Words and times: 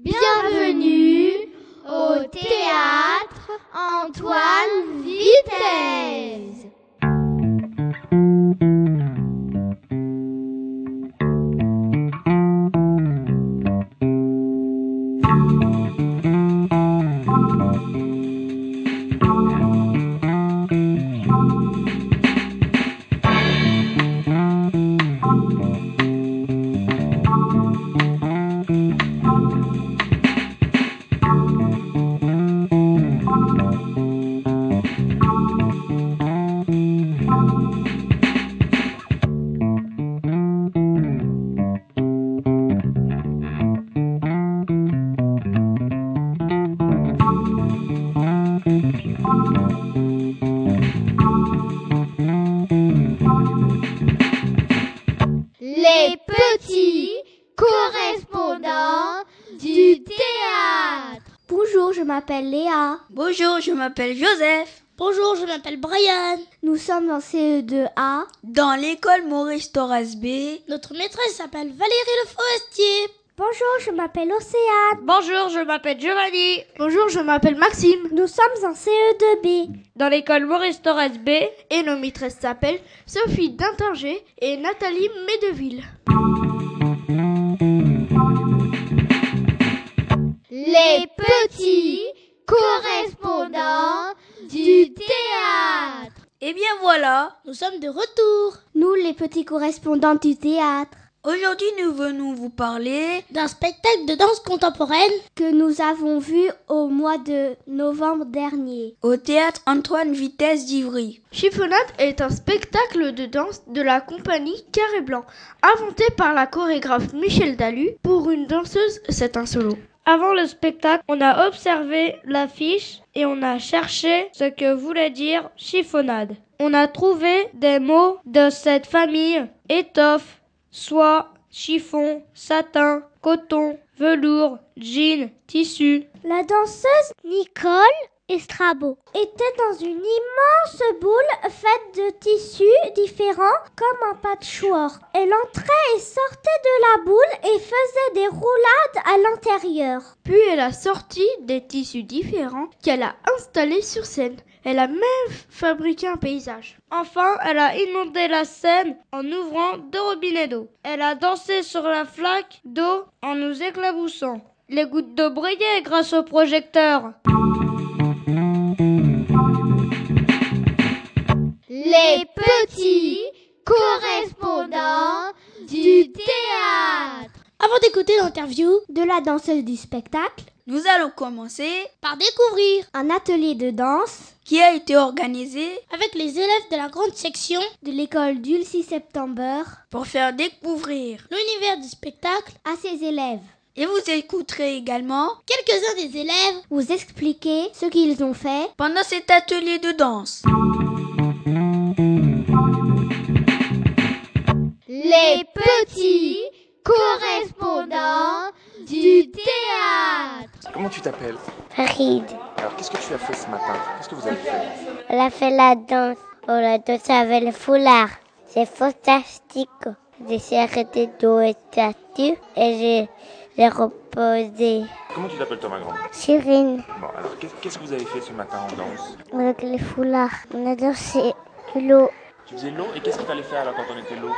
Bienvenue 0.00 1.52
au 1.86 2.24
théâtre 2.24 3.52
Antoine 3.72 5.02
Vitesse. 5.04 6.66
Sommes 67.04 67.10
en 67.10 67.18
CE2A. 67.18 68.24
Dans 68.42 68.80
l'école 68.80 69.26
Maurice 69.28 69.72
Torres 69.72 70.16
B. 70.16 70.58
Notre 70.68 70.92
maîtresse 70.92 71.34
s'appelle 71.34 71.68
Valérie 71.68 72.18
Le 72.22 72.28
Forestier. 72.28 73.14
Bonjour, 73.36 73.80
je 73.80 73.90
m'appelle 73.90 74.30
Océane. 74.32 75.00
Bonjour, 75.02 75.48
je 75.48 75.64
m'appelle 75.64 75.98
Giovanni. 75.98 76.62
Bonjour, 76.78 77.08
je 77.08 77.20
m'appelle 77.20 77.56
Maxime. 77.56 78.08
Nous 78.12 78.26
sommes 78.26 78.64
en 78.64 78.72
CE2B. 78.72 79.70
Dans 79.96 80.08
l'école 80.08 80.46
Maurice 80.46 80.82
Torres 80.82 81.18
B. 81.24 81.30
Et 81.70 81.82
nos 81.84 81.96
maîtresses 81.96 82.38
s'appellent 82.40 82.80
Sophie 83.06 83.50
Dintinger 83.50 84.24
et 84.40 84.56
Nathalie 84.56 85.10
Médeville. 85.26 85.82
Les 90.50 91.06
petits 91.16 92.02
correspondants 92.46 94.14
du 94.48 94.92
théâtre. 94.94 96.23
Eh 96.40 96.52
bien 96.52 96.62
voilà, 96.82 97.36
Nous 97.46 97.54
sommes 97.54 97.78
de 97.80 97.88
retour 97.88 98.58
Nous, 98.74 98.94
les 98.94 99.14
petits 99.14 99.44
correspondants 99.44 100.16
du 100.16 100.36
théâtre, 100.36 100.98
aujourd'hui 101.24 101.66
nous 101.82 101.92
venons 101.94 102.34
vous 102.34 102.50
parler 102.50 103.24
d'un 103.30 103.46
spectacle 103.48 104.04
de 104.08 104.14
danse 104.14 104.40
contemporaine. 104.40 105.12
que 105.36 105.52
nous 105.52 105.80
avons 105.80 106.18
vu 106.18 106.42
au 106.68 106.88
mois 106.88 107.18
de 107.18 107.54
novembre 107.66 108.26
dernier. 108.26 108.96
au 109.02 109.16
théâtre 109.16 109.60
Antoine 109.66 110.12
Vitesse 110.12 110.66
d'Ivry. 110.66 111.22
Chiffonnade 111.32 111.80
est 111.98 112.20
un 112.20 112.30
spectacle 112.30 113.12
de 113.14 113.26
danse 113.26 113.62
de 113.68 113.80
la 113.80 114.00
compagnie 114.00 114.64
Carré 114.72 115.00
Blanc, 115.02 115.24
inventé 115.62 116.04
par 116.16 116.34
la 116.34 116.46
chorégraphe 116.46 117.12
Michel 117.14 117.56
Dalu. 117.56 117.90
Pour 118.02 118.30
une 118.30 118.46
danseuse, 118.46 119.00
c'est 119.08 119.36
un 119.36 119.46
solo. 119.46 119.78
Avant 120.06 120.34
le 120.34 120.46
spectacle, 120.46 121.02
on 121.08 121.20
a 121.22 121.46
observé 121.46 122.16
l'affiche 122.24 123.00
et 123.14 123.24
on 123.24 123.40
a 123.40 123.58
cherché 123.58 124.28
ce 124.32 124.44
que 124.44 124.74
voulait 124.74 125.10
dire 125.10 125.48
chiffonnade. 125.56 126.36
On 126.60 126.74
a 126.74 126.88
trouvé 126.88 127.48
des 127.54 127.78
mots 127.78 128.18
de 128.26 128.50
cette 128.50 128.86
famille 128.86 129.46
étoffe, 129.70 130.42
soie, 130.70 131.32
chiffon, 131.50 132.22
satin, 132.34 133.02
coton, 133.22 133.78
velours, 133.96 134.58
jean, 134.76 135.30
tissu. 135.46 136.04
La 136.22 136.42
danseuse 136.42 137.12
Nicole 137.24 137.70
Estrabo 138.30 138.96
était 139.14 139.54
dans 139.58 139.84
une 139.84 139.98
immense 139.98 140.82
boule 140.98 141.50
faite 141.50 141.94
de 141.94 142.10
tissus 142.20 142.64
différents 142.94 143.60
comme 143.76 144.10
un 144.10 144.14
patchwork. 144.14 145.02
Elle 145.12 145.30
entrait 145.44 145.94
et 145.94 146.00
sortait 146.00 146.60
de 146.64 146.80
la 146.80 147.04
boule 147.04 147.54
et 147.54 147.58
faisait 147.58 148.14
des 148.14 148.28
roulades 148.28 149.04
à 149.04 149.18
l'intérieur. 149.18 150.00
Puis 150.24 150.40
elle 150.50 150.60
a 150.60 150.72
sorti 150.72 151.22
des 151.42 151.66
tissus 151.66 152.02
différents 152.02 152.70
qu'elle 152.82 153.02
a 153.02 153.14
installés 153.36 153.82
sur 153.82 154.06
scène. 154.06 154.36
Elle 154.64 154.78
a 154.78 154.88
même 154.88 155.28
fabriqué 155.50 156.08
un 156.08 156.16
paysage. 156.16 156.78
Enfin, 156.90 157.36
elle 157.44 157.58
a 157.58 157.76
inondé 157.76 158.26
la 158.28 158.46
scène 158.46 158.96
en 159.12 159.22
ouvrant 159.22 159.76
deux 159.76 160.00
robinets 160.00 160.48
d'eau. 160.48 160.70
Elle 160.82 161.02
a 161.02 161.14
dansé 161.14 161.62
sur 161.62 161.82
la 161.82 162.06
flaque 162.06 162.62
d'eau 162.64 163.04
en 163.22 163.34
nous 163.34 163.62
éclaboussant. 163.62 164.40
Les 164.70 164.86
gouttes 164.86 165.14
d'eau 165.14 165.28
brillaient 165.28 165.82
grâce 165.82 166.14
au 166.14 166.22
projecteur. 166.22 167.12
Les 171.94 172.24
petits 172.34 173.20
correspondants 173.64 175.30
du 175.68 176.10
théâtre. 176.10 177.30
Avant 177.60 177.78
d'écouter 177.82 178.16
l'interview, 178.16 178.80
De 178.88 179.02
la 179.02 179.20
danseuse 179.20 179.62
du 179.64 179.76
spectacle, 179.76 180.44
Nous 180.66 180.80
allons 180.96 181.10
commencer 181.14 181.70
par 182.00 182.16
découvrir 182.16 182.84
un 182.94 183.10
atelier 183.10 183.54
de 183.54 183.70
danse 183.70 184.18
qui 184.44 184.60
a 184.60 184.74
été 184.74 184.96
organisé 184.96 185.68
avec 185.92 186.14
les 186.16 186.36
élèves 186.36 186.68
de 186.72 186.76
la 186.76 186.88
grande 186.88 187.14
section 187.14 187.60
de 187.84 187.92
l'école 187.92 188.40
du 188.40 188.64
6 188.64 188.82
septembre 188.82 189.64
pour 189.90 190.06
faire 190.08 190.32
découvrir. 190.32 191.24
l'univers 191.30 191.78
du 191.80 191.86
spectacle. 191.88 192.54
à 192.64 192.74
ses 192.76 193.04
élèves. 193.04 193.38
Et 193.76 193.86
vous 193.86 194.10
écouterez 194.10 194.76
également 194.76 195.28
Quelques-uns 195.46 195.94
des 196.08 196.18
élèves 196.18 196.56
Vous 196.70 196.90
expliquer 196.90 197.68
ce 197.72 197.86
qu'ils 197.86 198.24
ont 198.24 198.34
fait 198.34 198.68
pendant 198.76 199.02
cet 199.04 199.30
atelier 199.30 199.78
de 199.78 199.92
danse. 199.92 200.42
Les 205.04 205.44
petits 205.52 206.38
correspondants 206.82 208.50
du 208.86 209.30
théâtre. 209.30 210.70
Comment 210.72 210.88
tu 210.88 211.02
t'appelles? 211.02 211.36
Farid, 211.68 212.24
Alors 212.56 212.74
qu'est-ce 212.76 212.90
que 212.90 212.96
tu 212.96 213.12
as 213.12 213.18
fait 213.18 213.34
ce 213.34 213.46
matin? 213.50 213.74
Qu'est-ce 213.98 214.08
que 214.08 214.14
vous 214.14 214.26
avez 214.26 214.36
fait? 214.36 214.50
On 215.10 215.20
a 215.26 215.28
fait 215.28 215.50
la 215.50 215.74
danse. 215.74 216.16
On 216.48 216.52
a 216.74 216.78
dansé 216.78 217.12
avec 217.12 217.44
le 217.44 217.52
foulard. 217.52 218.08
C'est 218.46 218.64
fantastique. 218.64 219.68
J'ai 220.26 220.58
arrêté 220.58 221.10
d'eau 221.20 221.38
et 221.40 221.54
statue 221.70 222.38
et 222.56 222.78
j'ai, 222.78 223.08
j'ai 223.58 223.68
reposé. 223.68 224.84
Comment 225.14 225.28
tu 225.28 225.36
t'appelles 225.36 225.58
toi 225.58 225.68
ma 225.68 225.80
grande 225.80 225.96
Cyrine, 226.12 226.82
Bon 226.98 227.08
alors 227.18 227.36
qu'est- 227.38 227.50
qu'est-ce 227.60 227.78
que 227.78 227.84
vous 227.84 227.92
avez 227.92 228.06
fait 228.06 228.22
ce 228.22 228.32
matin 228.32 228.58
en 228.72 228.74
danse? 228.76 229.18
Avec 229.34 229.60
les 229.62 229.78
foulards. 229.78 230.30
On 230.54 230.70
a 230.70 230.74
dansé 230.76 231.34
l'eau, 231.74 232.08
Tu 232.46 232.54
faisais 232.54 232.70
de 232.70 232.76
l'eau? 232.78 232.86
Et 232.96 233.00
qu'est-ce 233.00 233.18
qu'il 233.18 233.26
fallait 233.26 233.42
faire 233.42 233.60
alors 233.62 233.74
quand 233.74 233.92
on 233.94 233.98
était 233.98 234.16
de 234.16 234.20
l'eau? 234.22 234.32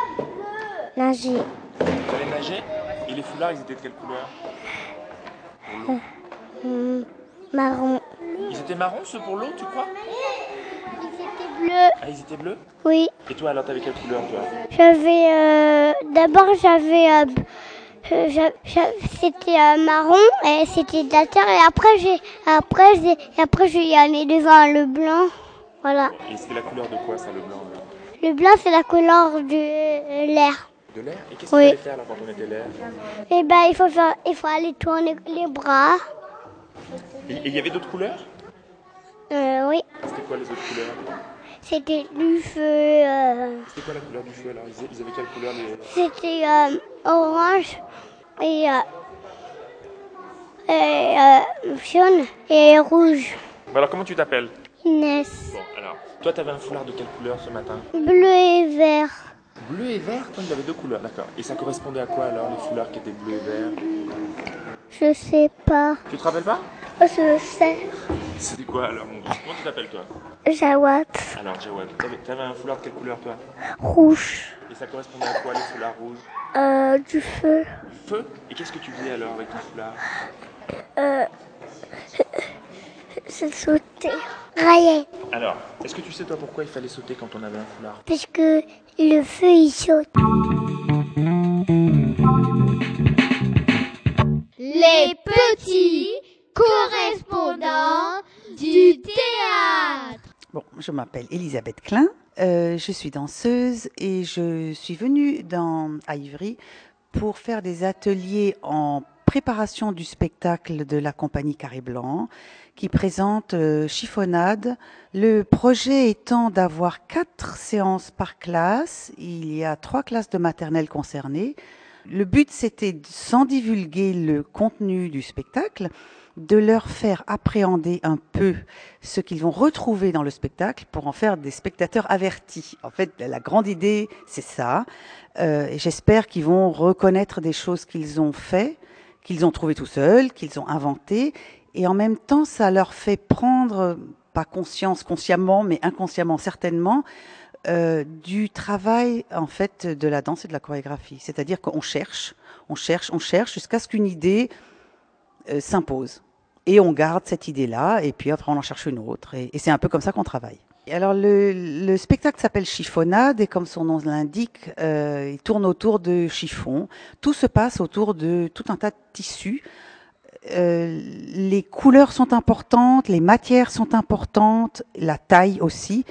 Nager, 0.96 1.30
Tu 2.08 2.14
allais 2.14 2.30
nager 2.30 2.62
Et 3.08 3.12
les 3.14 3.22
foulards 3.22 3.52
ils 3.52 3.60
étaient 3.60 3.74
de 3.74 3.80
quelle 3.80 3.92
couleur 3.92 4.28
l'eau. 5.86 5.98
hum, 6.64 7.04
marron. 7.52 8.00
Ils 8.50 8.58
étaient 8.58 8.74
marrons 8.74 9.04
ceux 9.04 9.18
pour 9.20 9.36
l'eau 9.36 9.46
tu 9.56 9.64
crois 9.64 9.86
Bleu, 11.58 11.72
Ah 12.02 12.06
ils 12.08 12.20
étaient 12.20 12.36
bleus 12.36 12.58
oui. 12.84 13.08
Et 13.30 13.34
toi 13.34 13.50
alors 13.50 13.64
t'avais 13.64 13.80
quelle 13.80 13.94
couleur 13.94 14.20
toi 14.30 14.40
J'avais, 14.70 15.32
euh, 15.32 15.92
d'abord 16.12 16.54
j'avais, 16.60 17.10
euh, 17.10 17.24
euh, 18.12 18.50
c'était 19.18 19.58
euh, 19.58 19.82
marron 19.84 20.14
et 20.44 20.66
c'était 20.66 21.02
de 21.04 21.12
la 21.12 21.26
terre 21.26 21.48
et 21.48 21.66
après 21.66 21.98
j'ai, 21.98 22.20
après 22.46 22.94
j'ai, 22.96 23.12
et 23.12 23.42
après 23.42 23.68
j'ai 23.68 23.96
allé 23.96 24.26
devant 24.26 24.66
le 24.72 24.84
blanc. 24.86 25.28
Voilà. 25.82 26.10
Et 26.30 26.36
c'était 26.36 26.54
la 26.54 26.60
couleur 26.62 26.88
de 26.88 26.96
quoi 27.06 27.16
ça 27.16 27.28
le 27.34 27.40
blanc 27.40 27.62
là 27.72 27.80
Le 28.28 28.34
blanc, 28.34 28.50
c'est 28.58 28.70
la 28.70 28.82
couleur 28.82 29.32
de 29.40 29.54
euh, 29.54 30.26
l'air. 30.26 30.68
De 30.96 31.02
l'air 31.02 31.18
Et 31.30 31.34
qu'est-ce 31.36 31.50
qu'il 31.50 31.58
Oui. 31.58 31.64
fallait 31.66 31.76
faire 31.76 31.92
alors 31.94 32.06
quand 32.06 32.16
on 32.26 32.30
était 32.30 32.46
l'air? 32.46 32.64
Et 33.30 33.42
ben, 33.44 33.66
il 33.68 33.74
faut 33.76 33.88
faire, 33.90 34.14
il 34.26 34.34
faut 34.34 34.46
aller 34.46 34.72
tourner 34.74 35.14
les 35.26 35.46
bras. 35.46 35.96
Et 37.28 37.34
il 37.44 37.54
y 37.54 37.58
avait 37.58 37.68
d'autres 37.68 37.90
couleurs? 37.90 38.18
Euh, 39.30 39.68
oui. 39.68 39.82
C'était 40.04 40.22
quoi 40.22 40.36
les 40.38 40.44
autres 40.44 40.68
couleurs? 40.68 40.86
C'était 41.60 42.06
du 42.14 42.38
feu. 42.40 42.60
euh, 42.60 43.58
C'était 43.68 43.82
quoi 43.82 43.94
la 43.94 44.00
couleur 44.00 44.22
du 44.22 44.30
feu 44.30 44.50
alors? 44.50 44.62
Ils 44.68 44.96
ils 44.96 45.02
avaient 45.02 45.10
quelle 45.14 45.26
couleur 45.26 45.52
les... 45.52 45.76
c'était 45.92 46.46
euh, 46.46 46.78
orange 47.04 47.78
et, 48.40 48.66
et 50.70 51.16
jaune 51.92 52.24
et 52.48 52.78
rouge. 52.78 53.34
Alors 53.74 53.90
comment 53.90 54.04
tu 54.04 54.14
t'appelles? 54.14 54.48
Inès. 54.84 55.50
Bon 55.52 55.58
alors, 55.76 55.96
toi 56.22 56.32
t'avais 56.32 56.52
un 56.52 56.58
foulard 56.58 56.84
de 56.86 56.92
quelle 56.92 57.06
couleur 57.18 57.38
ce 57.44 57.50
matin? 57.50 57.74
Bleu 57.92 58.24
et 58.24 58.76
vert. 58.78 59.10
Bleu 59.70 59.86
et 59.90 59.98
vert 59.98 60.24
Toi 60.32 60.42
il 60.44 60.50
y 60.50 60.52
avait 60.52 60.62
deux 60.62 60.72
couleurs, 60.72 61.00
d'accord. 61.00 61.26
Et 61.36 61.42
ça 61.42 61.54
correspondait 61.54 62.00
à 62.00 62.06
quoi 62.06 62.26
alors 62.26 62.50
les 62.50 62.56
foulards 62.68 62.90
qui 62.90 62.98
étaient 62.98 63.10
bleu 63.12 63.34
et 63.34 63.38
vert? 63.38 63.70
Je 64.90 65.12
sais 65.12 65.50
pas. 65.64 65.96
Tu 66.10 66.16
te 66.16 66.22
rappelles 66.22 66.42
pas? 66.44 66.60
Oh, 67.00 67.04
je 67.04 67.38
sais. 67.38 67.76
C'était 68.38 68.62
quoi 68.62 68.86
alors 68.86 69.06
mon 69.06 69.20
Comment 69.20 69.54
tu 69.58 69.64
t'appelles 69.64 69.88
toi? 69.88 70.04
Jawad. 70.46 71.06
Alors 71.38 71.60
Jawad, 71.60 71.88
t'avais, 71.98 72.16
t'avais 72.18 72.42
un 72.42 72.54
foulard 72.54 72.76
de 72.78 72.82
quelle 72.82 72.92
couleur 72.92 73.18
toi? 73.20 73.36
Rouge. 73.78 74.54
Et 74.70 74.74
ça 74.74 74.86
correspondait 74.86 75.26
à 75.26 75.40
quoi 75.40 75.52
les 75.52 75.60
foulards 75.60 75.94
rouges 75.98 76.18
Euh, 76.54 76.98
du 76.98 77.20
feu. 77.20 77.64
Feu? 78.06 78.24
Et 78.50 78.54
qu'est-ce 78.54 78.72
que 78.72 78.78
tu 78.78 78.90
faisais 78.92 79.12
alors 79.12 79.34
avec 79.34 79.50
ton 79.50 79.58
foulard? 79.58 79.92
Euh. 80.98 81.24
Je 83.28 83.48
sautais. 83.52 84.10
Raillé. 84.56 85.04
Alors, 85.32 85.56
est-ce 85.84 85.94
que 85.94 86.00
tu 86.00 86.12
sais 86.12 86.24
toi 86.24 86.36
pourquoi 86.36 86.64
il 86.64 86.70
fallait 86.70 86.88
sauter 86.88 87.14
quand 87.14 87.28
on 87.34 87.42
avait 87.42 87.58
un 87.58 87.64
foulard? 87.76 88.02
Puisque 88.06 88.38
le 88.38 89.22
feu, 89.22 89.48
il 89.48 89.70
saute. 89.70 90.08
Les 94.58 95.14
petits 95.24 96.08
correspondants 96.54 98.22
du 98.56 99.00
théâtre. 99.02 100.30
Bon, 100.54 100.62
je 100.78 100.90
m'appelle 100.90 101.26
Elisabeth 101.30 101.82
Klein, 101.82 102.08
euh, 102.38 102.78
je 102.78 102.92
suis 102.92 103.10
danseuse 103.10 103.90
et 103.98 104.24
je 104.24 104.72
suis 104.72 104.94
venue 104.94 105.42
dans, 105.42 105.98
à 106.06 106.16
Ivry 106.16 106.56
pour 107.12 107.36
faire 107.36 107.60
des 107.60 107.84
ateliers 107.84 108.56
en 108.62 109.02
préparation 109.26 109.92
du 109.92 110.04
spectacle 110.04 110.86
de 110.86 110.96
la 110.96 111.12
compagnie 111.12 111.56
Carré 111.56 111.80
Blanc 111.82 112.28
qui 112.76 112.88
présente 112.88 113.54
euh, 113.54 113.88
Chiffonnade. 113.88 114.78
Le 115.12 115.42
projet 115.42 116.08
étant 116.08 116.48
d'avoir 116.48 117.06
quatre 117.06 117.56
séances 117.56 118.10
par 118.10 118.38
classe. 118.38 119.12
Il 119.18 119.52
y 119.52 119.64
a 119.64 119.76
trois 119.76 120.04
classes 120.04 120.30
de 120.30 120.38
maternelle 120.38 120.88
concernées. 120.88 121.56
Le 122.08 122.24
but, 122.24 122.50
c'était, 122.50 122.96
sans 123.08 123.44
divulguer 123.44 124.14
le 124.14 124.44
contenu 124.44 125.08
du 125.10 125.22
spectacle, 125.22 125.88
de 126.36 126.56
leur 126.56 126.88
faire 126.88 127.24
appréhender 127.26 127.98
un 128.04 128.18
peu 128.32 128.54
ce 129.00 129.20
qu'ils 129.20 129.40
vont 129.40 129.50
retrouver 129.50 130.12
dans 130.12 130.22
le 130.22 130.30
spectacle 130.30 130.84
pour 130.92 131.08
en 131.08 131.12
faire 131.12 131.36
des 131.36 131.50
spectateurs 131.50 132.08
avertis. 132.10 132.76
En 132.82 132.90
fait, 132.90 133.10
la 133.18 133.40
grande 133.40 133.66
idée, 133.66 134.08
c'est 134.26 134.44
ça. 134.44 134.84
Euh, 135.38 135.68
j'espère 135.76 136.26
qu'ils 136.26 136.44
vont 136.44 136.70
reconnaître 136.70 137.40
des 137.40 137.52
choses 137.52 137.84
qu'ils 137.86 138.20
ont 138.20 138.32
fait, 138.32 138.76
qu'ils 139.26 139.44
ont 139.44 139.50
trouvé 139.50 139.74
tout 139.74 139.86
seuls, 139.86 140.32
qu'ils 140.32 140.60
ont 140.60 140.68
inventé. 140.68 141.34
Et 141.74 141.88
en 141.88 141.94
même 141.94 142.16
temps, 142.16 142.44
ça 142.44 142.70
leur 142.70 142.94
fait 142.94 143.16
prendre, 143.16 143.98
pas 144.32 144.44
conscience 144.44 145.02
consciemment, 145.02 145.64
mais 145.64 145.80
inconsciemment 145.82 146.38
certainement, 146.38 147.02
euh, 147.66 148.04
du 148.04 148.48
travail 148.48 149.24
en 149.34 149.48
fait 149.48 149.84
de 149.84 150.06
la 150.06 150.22
danse 150.22 150.44
et 150.44 150.48
de 150.48 150.52
la 150.52 150.60
chorégraphie. 150.60 151.18
C'est-à-dire 151.20 151.60
qu'on 151.60 151.80
cherche, 151.80 152.36
on 152.68 152.76
cherche, 152.76 153.10
on 153.12 153.18
cherche 153.18 153.52
jusqu'à 153.54 153.80
ce 153.80 153.88
qu'une 153.88 154.06
idée 154.06 154.48
euh, 155.50 155.58
s'impose. 155.58 156.22
Et 156.64 156.78
on 156.78 156.92
garde 156.92 157.24
cette 157.26 157.48
idée-là, 157.48 158.02
et 158.02 158.12
puis 158.12 158.30
après 158.30 158.52
on 158.52 158.56
en 158.56 158.62
cherche 158.62 158.86
une 158.86 159.00
autre. 159.00 159.34
Et, 159.34 159.50
et 159.52 159.58
c'est 159.58 159.72
un 159.72 159.78
peu 159.78 159.88
comme 159.88 160.00
ça 160.00 160.12
qu'on 160.12 160.24
travaille. 160.24 160.60
Alors 160.92 161.14
le, 161.14 161.52
le 161.84 161.96
spectacle 161.96 162.40
s'appelle 162.40 162.64
Chiffonnade, 162.64 163.40
et 163.40 163.48
comme 163.48 163.66
son 163.66 163.84
nom 163.84 163.98
l'indique, 163.98 164.70
euh, 164.78 165.30
il 165.32 165.42
tourne 165.42 165.66
autour 165.66 165.98
de 165.98 166.28
chiffons. 166.28 166.88
Tout 167.20 167.32
se 167.32 167.46
passe 167.46 167.80
autour 167.80 168.14
de 168.14 168.48
tout 168.54 168.64
un 168.68 168.76
tas 168.76 168.90
de 168.90 168.96
tissus. 169.12 169.64
Euh, 170.52 171.00
les 171.34 171.64
couleurs 171.64 172.12
sont 172.12 172.32
importantes, 172.32 173.08
les 173.08 173.20
matières 173.20 173.72
sont 173.72 173.94
importantes, 173.94 174.84
la 174.94 175.18
taille 175.18 175.58
aussi. 175.60 176.04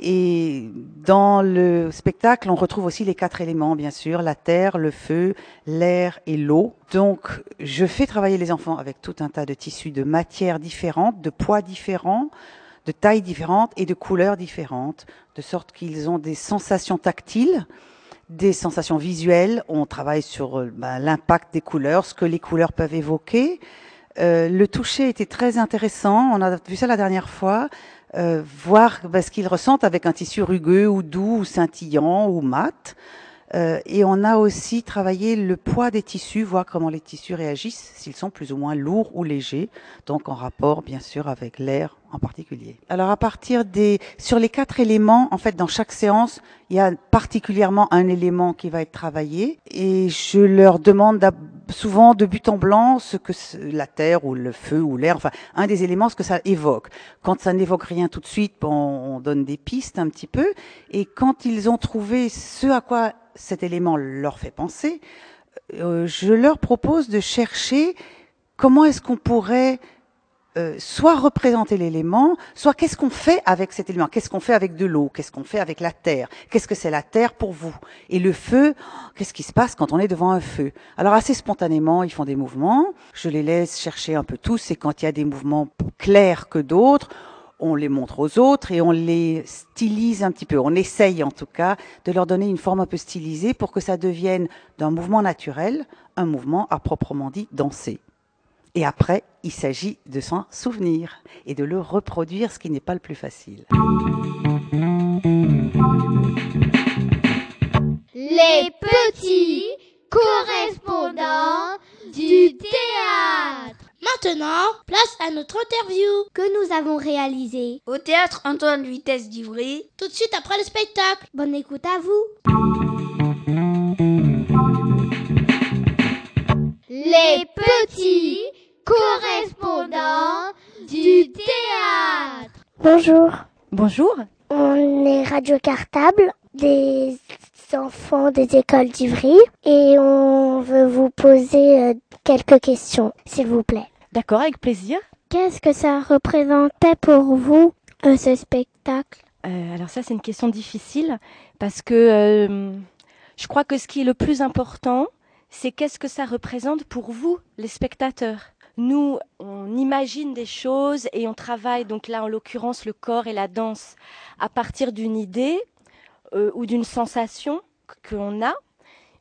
Et 0.00 0.70
dans 1.04 1.42
le 1.42 1.90
spectacle, 1.92 2.50
on 2.50 2.54
retrouve 2.54 2.86
aussi 2.86 3.04
les 3.04 3.14
quatre 3.14 3.40
éléments, 3.40 3.76
bien 3.76 3.90
sûr, 3.90 4.22
la 4.22 4.34
terre, 4.34 4.78
le 4.78 4.90
feu, 4.90 5.34
l'air 5.66 6.18
et 6.26 6.38
l'eau. 6.38 6.74
Donc, 6.90 7.42
je 7.60 7.84
fais 7.84 8.06
travailler 8.06 8.38
les 8.38 8.50
enfants 8.50 8.78
avec 8.78 9.00
tout 9.02 9.14
un 9.20 9.28
tas 9.28 9.46
de 9.46 9.54
tissus 9.54 9.90
de 9.90 10.02
matières 10.02 10.58
différentes, 10.58 11.20
de 11.20 11.30
poids 11.30 11.62
différents, 11.62 12.30
de 12.86 12.92
tailles 12.92 13.22
différentes 13.22 13.72
et 13.76 13.86
de 13.86 13.94
couleurs 13.94 14.36
différentes, 14.36 15.06
de 15.36 15.42
sorte 15.42 15.72
qu'ils 15.72 16.10
ont 16.10 16.18
des 16.18 16.34
sensations 16.34 16.98
tactiles, 16.98 17.66
des 18.28 18.52
sensations 18.52 18.96
visuelles. 18.96 19.62
On 19.68 19.86
travaille 19.86 20.22
sur 20.22 20.60
euh, 20.60 20.72
ben, 20.74 20.98
l'impact 20.98 21.52
des 21.52 21.60
couleurs, 21.60 22.04
ce 22.04 22.14
que 22.14 22.24
les 22.24 22.38
couleurs 22.38 22.72
peuvent 22.72 22.94
évoquer. 22.94 23.60
Euh, 24.18 24.48
le 24.48 24.68
toucher 24.68 25.08
était 25.08 25.26
très 25.26 25.58
intéressant. 25.58 26.30
On 26.32 26.42
a 26.42 26.56
vu 26.56 26.76
ça 26.76 26.86
la 26.86 26.96
dernière 26.96 27.28
fois. 27.28 27.68
Euh, 28.14 28.42
voir 28.64 29.00
ben, 29.08 29.22
ce 29.22 29.30
qu'ils 29.30 29.48
ressentent 29.48 29.84
avec 29.84 30.04
un 30.04 30.12
tissu 30.12 30.42
rugueux 30.42 30.86
ou 30.86 31.02
doux 31.02 31.38
ou 31.38 31.44
scintillant 31.44 32.28
ou 32.28 32.40
mat. 32.40 32.94
Euh, 33.54 33.80
et 33.84 34.04
on 34.04 34.24
a 34.24 34.36
aussi 34.36 34.82
travaillé 34.82 35.36
le 35.36 35.56
poids 35.56 35.90
des 35.90 36.02
tissus, 36.02 36.42
voir 36.42 36.64
comment 36.64 36.88
les 36.88 37.00
tissus 37.00 37.34
réagissent, 37.34 37.92
s'ils 37.94 38.16
sont 38.16 38.30
plus 38.30 38.52
ou 38.52 38.56
moins 38.56 38.74
lourds 38.74 39.10
ou 39.14 39.24
légers, 39.24 39.68
donc 40.06 40.28
en 40.28 40.34
rapport 40.34 40.82
bien 40.82 41.00
sûr 41.00 41.28
avec 41.28 41.58
l'air 41.58 41.98
en 42.12 42.18
particulier. 42.18 42.76
Alors 42.88 43.10
à 43.10 43.16
partir 43.16 43.64
des, 43.64 43.98
sur 44.18 44.38
les 44.38 44.48
quatre 44.48 44.80
éléments, 44.80 45.28
en 45.30 45.38
fait 45.38 45.56
dans 45.56 45.66
chaque 45.66 45.92
séance, 45.92 46.40
il 46.70 46.76
y 46.76 46.80
a 46.80 46.92
particulièrement 47.10 47.92
un 47.92 48.08
élément 48.08 48.54
qui 48.54 48.70
va 48.70 48.80
être 48.80 48.92
travaillé, 48.92 49.58
et 49.70 50.08
je 50.08 50.40
leur 50.40 50.78
demande 50.78 51.22
souvent 51.68 52.14
de 52.14 52.26
but 52.26 52.48
en 52.48 52.56
blanc 52.56 52.98
ce 52.98 53.16
que 53.16 53.32
la 53.58 53.86
terre 53.86 54.24
ou 54.24 54.34
le 54.34 54.52
feu 54.52 54.80
ou 54.80 54.96
l'air, 54.96 55.16
enfin 55.16 55.30
un 55.54 55.66
des 55.66 55.84
éléments, 55.84 56.08
ce 56.08 56.16
que 56.16 56.22
ça 56.22 56.40
évoque. 56.44 56.88
Quand 57.22 57.40
ça 57.40 57.52
n'évoque 57.52 57.84
rien 57.84 58.08
tout 58.08 58.20
de 58.20 58.26
suite, 58.26 58.54
bon, 58.60 58.70
on 58.70 59.20
donne 59.20 59.44
des 59.44 59.56
pistes 59.56 59.98
un 59.98 60.08
petit 60.08 60.26
peu, 60.26 60.46
et 60.90 61.04
quand 61.04 61.44
ils 61.44 61.68
ont 61.68 61.78
trouvé 61.78 62.30
ce 62.30 62.66
à 62.66 62.80
quoi 62.80 63.12
cet 63.34 63.62
élément 63.62 63.96
leur 63.96 64.38
fait 64.38 64.50
penser, 64.50 65.00
euh, 65.74 66.06
je 66.06 66.32
leur 66.32 66.58
propose 66.58 67.08
de 67.08 67.20
chercher 67.20 67.94
comment 68.56 68.84
est-ce 68.84 69.00
qu'on 69.00 69.16
pourrait 69.16 69.80
euh, 70.58 70.74
soit 70.78 71.16
représenter 71.16 71.78
l'élément, 71.78 72.36
soit 72.54 72.74
qu'est-ce 72.74 72.94
qu'on 72.94 73.08
fait 73.08 73.40
avec 73.46 73.72
cet 73.72 73.88
élément, 73.88 74.06
qu'est-ce 74.06 74.28
qu'on 74.28 74.38
fait 74.38 74.52
avec 74.52 74.76
de 74.76 74.84
l'eau, 74.84 75.10
qu'est-ce 75.14 75.32
qu'on 75.32 75.44
fait 75.44 75.60
avec 75.60 75.80
la 75.80 75.92
terre, 75.92 76.28
qu'est-ce 76.50 76.68
que 76.68 76.74
c'est 76.74 76.90
la 76.90 77.02
terre 77.02 77.32
pour 77.32 77.52
vous, 77.52 77.74
et 78.10 78.18
le 78.18 78.34
feu, 78.34 78.74
qu'est-ce 79.16 79.32
qui 79.32 79.44
se 79.44 79.54
passe 79.54 79.74
quand 79.74 79.94
on 79.94 79.98
est 79.98 80.08
devant 80.08 80.30
un 80.30 80.40
feu? 80.40 80.72
Alors 80.98 81.14
assez 81.14 81.32
spontanément, 81.32 82.02
ils 82.02 82.12
font 82.12 82.26
des 82.26 82.36
mouvements, 82.36 82.92
je 83.14 83.30
les 83.30 83.42
laisse 83.42 83.80
chercher 83.80 84.14
un 84.14 84.24
peu 84.24 84.36
tous, 84.36 84.70
et 84.70 84.76
quand 84.76 85.00
il 85.00 85.06
y 85.06 85.08
a 85.08 85.12
des 85.12 85.24
mouvements 85.24 85.68
clairs 85.96 86.50
que 86.50 86.58
d'autres, 86.58 87.08
on 87.62 87.76
les 87.76 87.88
montre 87.88 88.18
aux 88.18 88.38
autres 88.38 88.72
et 88.72 88.82
on 88.82 88.90
les 88.90 89.42
stylise 89.46 90.22
un 90.24 90.32
petit 90.32 90.44
peu. 90.44 90.58
On 90.58 90.74
essaye 90.74 91.22
en 91.22 91.30
tout 91.30 91.46
cas 91.46 91.76
de 92.04 92.12
leur 92.12 92.26
donner 92.26 92.48
une 92.48 92.58
forme 92.58 92.80
un 92.80 92.86
peu 92.86 92.96
stylisée 92.96 93.54
pour 93.54 93.72
que 93.72 93.80
ça 93.80 93.96
devienne 93.96 94.48
d'un 94.78 94.90
mouvement 94.90 95.22
naturel 95.22 95.86
un 96.16 96.26
mouvement 96.26 96.66
à 96.70 96.78
proprement 96.78 97.30
dit 97.30 97.48
dansé. 97.52 98.00
Et 98.74 98.84
après, 98.84 99.22
il 99.42 99.52
s'agit 99.52 99.98
de 100.06 100.20
s'en 100.20 100.46
souvenir 100.50 101.22
et 101.46 101.54
de 101.54 101.64
le 101.64 101.80
reproduire, 101.80 102.50
ce 102.50 102.58
qui 102.58 102.70
n'est 102.70 102.80
pas 102.80 102.94
le 102.94 103.00
plus 103.00 103.14
facile. 103.14 103.64
Les 108.14 108.70
petits 108.80 109.66
correspondants. 110.10 111.31
Maintenant, 114.24 114.66
place 114.86 115.16
à 115.26 115.32
notre 115.32 115.56
interview 115.56 116.08
que 116.32 116.42
nous 116.42 116.72
avons 116.72 116.96
réalisée 116.96 117.80
Au 117.86 117.98
théâtre 117.98 118.40
Antoine 118.44 118.84
Vitesse 118.84 119.28
d'Ivry. 119.28 119.82
tout 119.96 120.06
de 120.06 120.12
suite 120.12 120.32
après 120.38 120.56
le 120.58 120.64
spectacle. 120.64 121.26
Bonne 121.34 121.54
écoute 121.56 121.84
à 121.84 121.98
vous. 121.98 122.24
Les 126.88 127.44
petits 127.56 128.38
correspondants 128.84 130.52
du 130.86 131.32
théâtre. 131.32 132.60
Bonjour. 132.78 133.30
Bonjour. 133.72 134.14
On 134.50 135.04
est 135.04 135.24
Radio 135.24 135.58
Cartable, 135.60 136.32
des 136.54 137.18
enfants 137.74 138.30
des 138.30 138.56
écoles 138.56 138.90
d'Ivry, 138.90 139.36
et 139.64 139.98
on 139.98 140.60
veut 140.60 140.86
vous 140.86 141.10
poser 141.10 141.82
euh, 141.82 141.94
quelques 142.22 142.60
questions, 142.60 143.12
s'il 143.26 143.46
vous 143.48 143.62
plaît. 143.64 143.88
D'accord, 144.12 144.42
avec 144.42 144.60
plaisir. 144.60 144.98
Qu'est-ce 145.30 145.62
que 145.62 145.72
ça 145.72 146.00
représentait 146.00 146.96
pour 147.00 147.34
vous, 147.34 147.72
euh, 148.04 148.18
ce 148.18 148.36
spectacle? 148.36 149.22
Euh, 149.46 149.74
alors 149.74 149.88
ça, 149.88 150.02
c'est 150.02 150.12
une 150.12 150.20
question 150.20 150.48
difficile 150.48 151.18
parce 151.58 151.80
que 151.80 151.94
euh, 151.94 152.72
je 153.38 153.46
crois 153.46 153.64
que 153.64 153.78
ce 153.78 153.88
qui 153.88 154.02
est 154.02 154.04
le 154.04 154.12
plus 154.12 154.42
important, 154.42 155.06
c'est 155.48 155.72
qu'est-ce 155.72 155.98
que 155.98 156.08
ça 156.08 156.26
représente 156.26 156.84
pour 156.84 157.10
vous, 157.10 157.38
les 157.56 157.68
spectateurs? 157.68 158.50
Nous, 158.76 159.18
on 159.38 159.74
imagine 159.78 160.34
des 160.34 160.44
choses 160.44 161.08
et 161.14 161.26
on 161.26 161.32
travaille, 161.32 161.86
donc 161.86 162.06
là 162.06 162.22
en 162.22 162.28
l'occurrence 162.28 162.84
le 162.84 162.92
corps 162.92 163.26
et 163.26 163.32
la 163.32 163.48
danse, 163.48 163.96
à 164.38 164.50
partir 164.50 164.92
d'une 164.92 165.16
idée 165.16 165.58
ou 166.54 166.64
d'une 166.64 166.84
sensation 166.84 167.60
qu'on 168.08 168.42
a. 168.42 168.54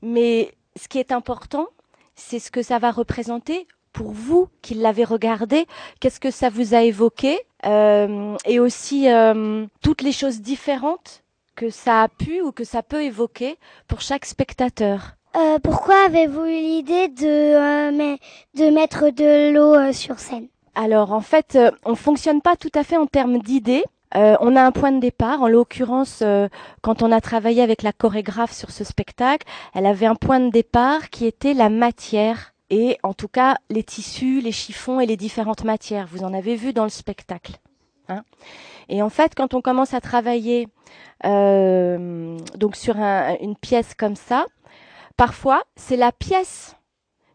Mais 0.01 0.53
ce 0.77 0.87
qui 0.87 0.99
est 0.99 1.11
important, 1.11 1.67
c'est 2.15 2.39
ce 2.39 2.51
que 2.51 2.61
ça 2.61 2.79
va 2.79 2.91
représenter 2.91 3.67
pour 3.93 4.11
vous 4.11 4.47
qui 4.61 4.73
l'avez 4.73 5.03
regardé. 5.03 5.65
Qu'est-ce 5.99 6.19
que 6.19 6.31
ça 6.31 6.49
vous 6.49 6.73
a 6.73 6.81
évoqué 6.81 7.39
euh, 7.65 8.35
Et 8.45 8.59
aussi 8.59 9.09
euh, 9.11 9.65
toutes 9.81 10.01
les 10.01 10.11
choses 10.11 10.41
différentes 10.41 11.23
que 11.55 11.69
ça 11.69 12.03
a 12.03 12.07
pu 12.07 12.41
ou 12.41 12.51
que 12.51 12.63
ça 12.63 12.81
peut 12.83 13.03
évoquer 13.03 13.57
pour 13.87 14.01
chaque 14.01 14.25
spectateur? 14.25 15.15
Euh, 15.35 15.59
pourquoi 15.59 15.95
avez-vous 16.05 16.45
eu 16.45 16.59
l'idée 16.59 17.07
de, 17.07 17.25
euh, 17.25 18.17
de 18.55 18.69
mettre 18.69 19.11
de 19.11 19.53
l'eau 19.53 19.75
euh, 19.75 19.93
sur 19.93 20.19
scène? 20.19 20.47
Alors 20.75 21.13
en 21.13 21.21
fait, 21.21 21.55
euh, 21.55 21.71
on 21.85 21.95
fonctionne 21.95 22.41
pas 22.41 22.55
tout 22.55 22.71
à 22.75 22.83
fait 22.83 22.97
en 22.97 23.05
termes 23.05 23.39
d'idées. 23.39 23.83
Euh, 24.15 24.35
on 24.41 24.55
a 24.57 24.61
un 24.61 24.71
point 24.71 24.91
de 24.91 24.99
départ. 24.99 25.41
En 25.41 25.47
l'occurrence, 25.47 26.19
euh, 26.21 26.49
quand 26.81 27.01
on 27.01 27.11
a 27.11 27.21
travaillé 27.21 27.61
avec 27.61 27.81
la 27.81 27.93
chorégraphe 27.93 28.51
sur 28.51 28.71
ce 28.71 28.83
spectacle, 28.83 29.47
elle 29.73 29.85
avait 29.85 30.05
un 30.05 30.15
point 30.15 30.39
de 30.39 30.49
départ 30.49 31.09
qui 31.09 31.25
était 31.25 31.53
la 31.53 31.69
matière 31.69 32.53
et 32.71 32.97
en 33.03 33.13
tout 33.13 33.27
cas 33.27 33.57
les 33.69 33.83
tissus, 33.83 34.41
les 34.41 34.53
chiffons 34.53 34.99
et 34.99 35.05
les 35.05 35.17
différentes 35.17 35.63
matières. 35.63 36.07
Vous 36.07 36.23
en 36.23 36.33
avez 36.33 36.55
vu 36.55 36.73
dans 36.73 36.85
le 36.85 36.89
spectacle. 36.89 37.59
Hein 38.07 38.23
et 38.89 39.03
en 39.03 39.09
fait, 39.09 39.35
quand 39.35 39.53
on 39.53 39.61
commence 39.61 39.93
à 39.93 40.01
travailler 40.01 40.67
euh, 41.25 42.37
donc 42.55 42.75
sur 42.75 42.97
un, 42.97 43.35
une 43.41 43.55
pièce 43.55 43.93
comme 43.93 44.15
ça, 44.15 44.45
parfois 45.17 45.63
c'est 45.75 45.97
la 45.97 46.11
pièce 46.11 46.75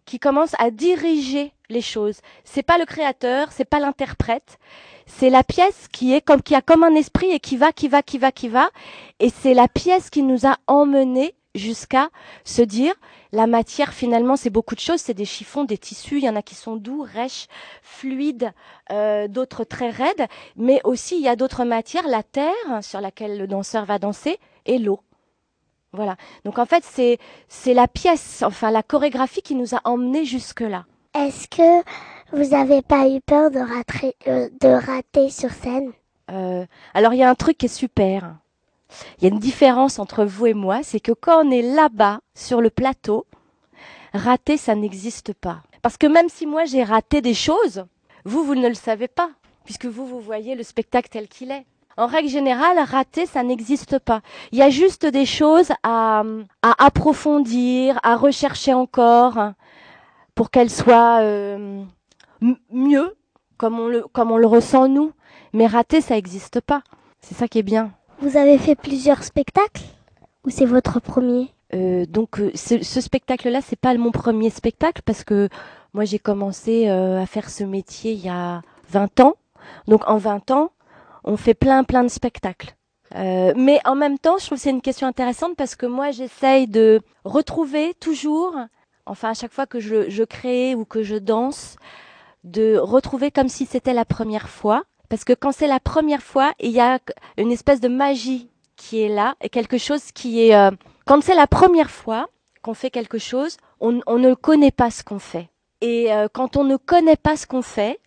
qui 0.07 0.19
commence 0.19 0.55
à 0.59 0.71
diriger 0.71 1.53
les 1.69 1.83
choses. 1.83 2.21
C'est 2.45 2.63
pas 2.63 2.79
le 2.79 2.87
créateur, 2.87 3.53
c'est 3.53 3.65
pas 3.65 3.81
l'interprète, 3.81 4.59
c'est 5.07 5.31
la 5.31 5.45
pièce 5.45 5.89
qui 5.93 6.15
est 6.15 6.21
comme 6.21 6.43
qui 6.43 6.55
a 6.55 6.63
comme 6.63 6.83
un 6.83 6.95
esprit 6.95 7.31
et 7.31 7.41
qui 7.41 7.57
va, 7.57 7.73
qui 7.73 7.89
va, 7.89 8.03
qui 8.03 8.19
va, 8.19 8.33
qui 8.33 8.49
va, 8.49 8.71
et 9.21 9.29
c'est 9.31 9.55
la 9.55 9.69
pièce 9.69 10.09
qui 10.09 10.23
nous 10.23 10.47
a 10.47 10.57
emmenés 10.67 11.35
jusqu'à 11.57 12.09
se 12.45 12.63
dire 12.63 12.95
la 13.33 13.47
matière 13.47 13.93
finalement 13.93 14.37
c'est 14.37 14.51
beaucoup 14.51 14.75
de 14.75 14.81
choses, 14.81 15.01
c'est 15.01 15.15
des 15.15 15.25
chiffons, 15.25 15.65
des 15.65 15.79
tissus, 15.79 16.19
il 16.19 16.25
y 16.25 16.29
en 16.29 16.37
a 16.37 16.43
qui 16.43 16.55
sont 16.55 16.77
doux, 16.77 17.03
rêches, 17.03 17.49
fluides, 17.83 18.53
euh, 18.91 19.29
d'autres 19.29 19.65
très 19.65 19.91
raides, 19.91 20.27
mais 20.57 20.81
aussi 20.85 21.17
il 21.17 21.23
y 21.23 21.29
a 21.29 21.37
d'autres 21.37 21.65
matières, 21.65 22.07
la 22.09 22.23
terre 22.23 22.55
sur 22.83 23.01
laquelle 23.01 23.39
le 23.39 23.47
danseur 23.47 23.85
va 23.85 23.99
danser 23.99 24.39
et 24.65 24.79
l'eau. 24.79 25.01
Voilà. 25.93 26.17
Donc 26.45 26.59
en 26.59 26.67
fait 26.67 26.85
c'est 26.85 27.19
c'est 27.49 27.75
la 27.75 27.89
pièce, 27.89 28.43
enfin 28.43 28.71
la 28.71 28.83
chorégraphie 28.83 29.43
qui 29.43 29.55
nous 29.55 29.75
a 29.75 29.81
emmenés 29.85 30.25
jusque 30.25 30.61
là. 30.61 30.85
Est-ce 31.15 31.49
que 31.49 31.83
vous 32.33 32.55
avez 32.55 32.83
pas 32.83 33.09
eu 33.09 33.21
peur 33.21 33.51
de 33.51 33.59
rater, 33.59 34.15
euh, 34.27 34.51
de 34.61 34.69
rater 34.69 35.31
sur 35.31 35.51
scène? 35.51 35.93
Euh, 36.31 36.67
Alors 36.93 37.15
il 37.15 37.19
y 37.19 37.23
a 37.23 37.31
un 37.31 37.35
truc 37.35 37.57
qui 37.59 37.67
est 37.67 37.69
super. 37.69 38.37
Il 39.19 39.25
y 39.25 39.27
a 39.27 39.33
une 39.33 39.41
différence 39.41 39.99
entre 39.99 40.25
vous 40.25 40.47
et 40.47 40.55
moi, 40.55 40.83
c'est 40.83 41.01
que 41.01 41.13
quand 41.13 41.45
on 41.45 41.51
est 41.51 41.63
là-bas, 41.63 42.21
sur 42.35 42.61
le 42.61 42.71
plateau, 42.71 43.27
rater, 44.13 44.57
ça 44.57 44.75
n'existe 44.75 45.33
pas. 45.33 45.63
Parce 45.83 45.97
que 45.97 46.07
même 46.07 46.29
si 46.29 46.47
moi 46.47 46.65
j'ai 46.65 46.83
raté 46.83 47.21
des 47.21 47.35
choses, 47.35 47.85
vous, 48.25 48.45
vous 48.45 48.55
ne 48.55 48.69
le 48.69 48.75
savez 48.75 49.09
pas, 49.09 49.31
puisque 49.65 49.87
vous, 49.87 50.07
vous 50.07 50.21
voyez 50.21 50.55
le 50.55 50.63
spectacle 50.63 51.09
tel 51.11 51.29
qu'il 51.29 51.51
est. 51.51 51.67
En 51.99 52.07
règle 52.07 52.29
générale, 52.29 52.79
rater, 52.79 53.25
ça 53.25 53.43
n'existe 53.43 53.99
pas. 53.99 54.21
Il 54.53 54.59
y 54.59 54.63
a 54.63 54.69
juste 54.69 55.07
des 55.07 55.25
choses 55.25 55.73
à, 55.83 56.25
approfondir, 56.63 57.99
à 58.03 58.17
rechercher 58.17 58.75
encore, 58.75 59.53
pour 60.35 60.51
qu'elles 60.51 60.71
soient 60.71 61.21
euh, 61.23 61.83
mieux, 62.71 63.17
comme 63.57 63.81
on, 63.81 63.89
le, 63.89 64.03
comme 64.13 64.31
on 64.31 64.37
le 64.37 64.47
ressent 64.47 64.89
nous. 64.89 65.13
Mais 65.55 65.67
rater, 65.67 66.03
ça 66.03 66.15
n'existe 66.15 66.61
pas. 66.61 66.83
C'est 67.23 67.35
ça 67.35 67.49
qui 67.49 67.61
est 67.61 67.63
bien. 67.63 67.93
Vous 68.21 68.37
avez 68.37 68.57
fait 68.59 68.75
plusieurs 68.75 69.23
spectacles 69.23 69.83
ou 70.45 70.51
c'est 70.51 70.65
votre 70.65 71.01
premier? 71.01 71.53
Euh, 71.75 72.07
Donc 72.07 72.41
euh, 72.41 72.51
ce, 72.55 72.83
ce 72.83 73.01
spectacle-là, 73.01 73.61
c'est 73.61 73.79
pas 73.79 73.95
mon 73.95 74.11
premier 74.11 74.51
spectacle 74.51 75.03
parce 75.05 75.23
que 75.25 75.49
moi 75.93 76.05
j'ai 76.05 76.19
commencé 76.19 76.89
euh, 76.89 77.21
à 77.21 77.27
faire 77.27 77.51
ce 77.51 77.65
métier 77.65 78.13
il 78.13 78.25
y 78.25 78.29
a 78.29 78.63
20 78.91 79.21
ans. 79.21 79.35
Donc 79.87 80.09
en 80.09 80.17
20 80.17 80.51
ans, 80.51 80.71
on 81.25 81.37
fait 81.37 81.55
plein 81.55 81.85
plein 81.85 82.05
de 82.05 82.09
spectacles. 82.09 82.75
Euh, 83.15 83.53
mais 83.57 83.81
en 83.85 83.95
même 83.95 84.19
temps, 84.19 84.39
je 84.39 84.47
trouve 84.47 84.59
que 84.59 84.63
c'est 84.63 84.71
une 84.71 84.81
question 84.83 85.07
intéressante 85.07 85.55
parce 85.57 85.77
que 85.77 85.87
moi 85.87 86.11
j'essaye 86.11 86.67
de 86.67 87.01
retrouver 87.25 87.95
toujours, 88.01 88.57
enfin 89.05 89.31
à 89.31 89.35
chaque 89.35 89.53
fois 89.53 89.67
que 89.67 89.79
je, 89.79 90.09
je 90.09 90.25
crée 90.25 90.75
ou 90.75 90.85
que 90.85 91.03
je 91.03 91.17
danse, 91.17 91.77
de 92.45 92.77
retrouver 92.79 93.31
comme 93.31 93.49
si 93.49 93.67
c'était 93.67 93.95
la 93.95 94.05
première 94.05 94.49
fois 94.49 94.85
parce 95.09 95.25
que 95.25 95.33
quand 95.33 95.53
c'est 95.53 95.67
la 95.67 95.81
première 95.81 96.23
fois, 96.23 96.53
il 96.61 96.71
y 96.71 96.81
a 96.81 96.99
une 97.39 97.53
espèce 97.53 97.81
de 97.81 97.89
magie 97.89 98.49
qui 98.77 99.01
est 99.01 99.09
là 99.09 99.35
et 99.41 99.49
quelque 99.49 99.79
chose 99.79 100.13
qui 100.13 100.47
est... 100.47 100.55
Euh, 100.55 100.71
quand 101.07 101.23
c'est 101.23 101.35
la 101.35 101.47
première 101.47 101.91
fois 101.91 102.29
qu'on 102.63 102.75
fait 102.75 102.91
quelque 102.91 103.19
chose, 103.19 103.57
on, 103.81 103.93
ne 103.93 104.35
connaît 104.35 104.71
pas 104.71 104.91
ce 104.91 105.05
qu'on 105.05 105.19
fait. 105.19 105.49
Et 105.81 106.13
euh, 106.13 106.29
quand 106.33 106.57
on 106.57 106.65
ne 106.65 106.77
connaît 106.77 107.17
pas 107.17 107.37
ce 107.37 107.47
qu'on 107.47 107.63
fait, 107.63 108.01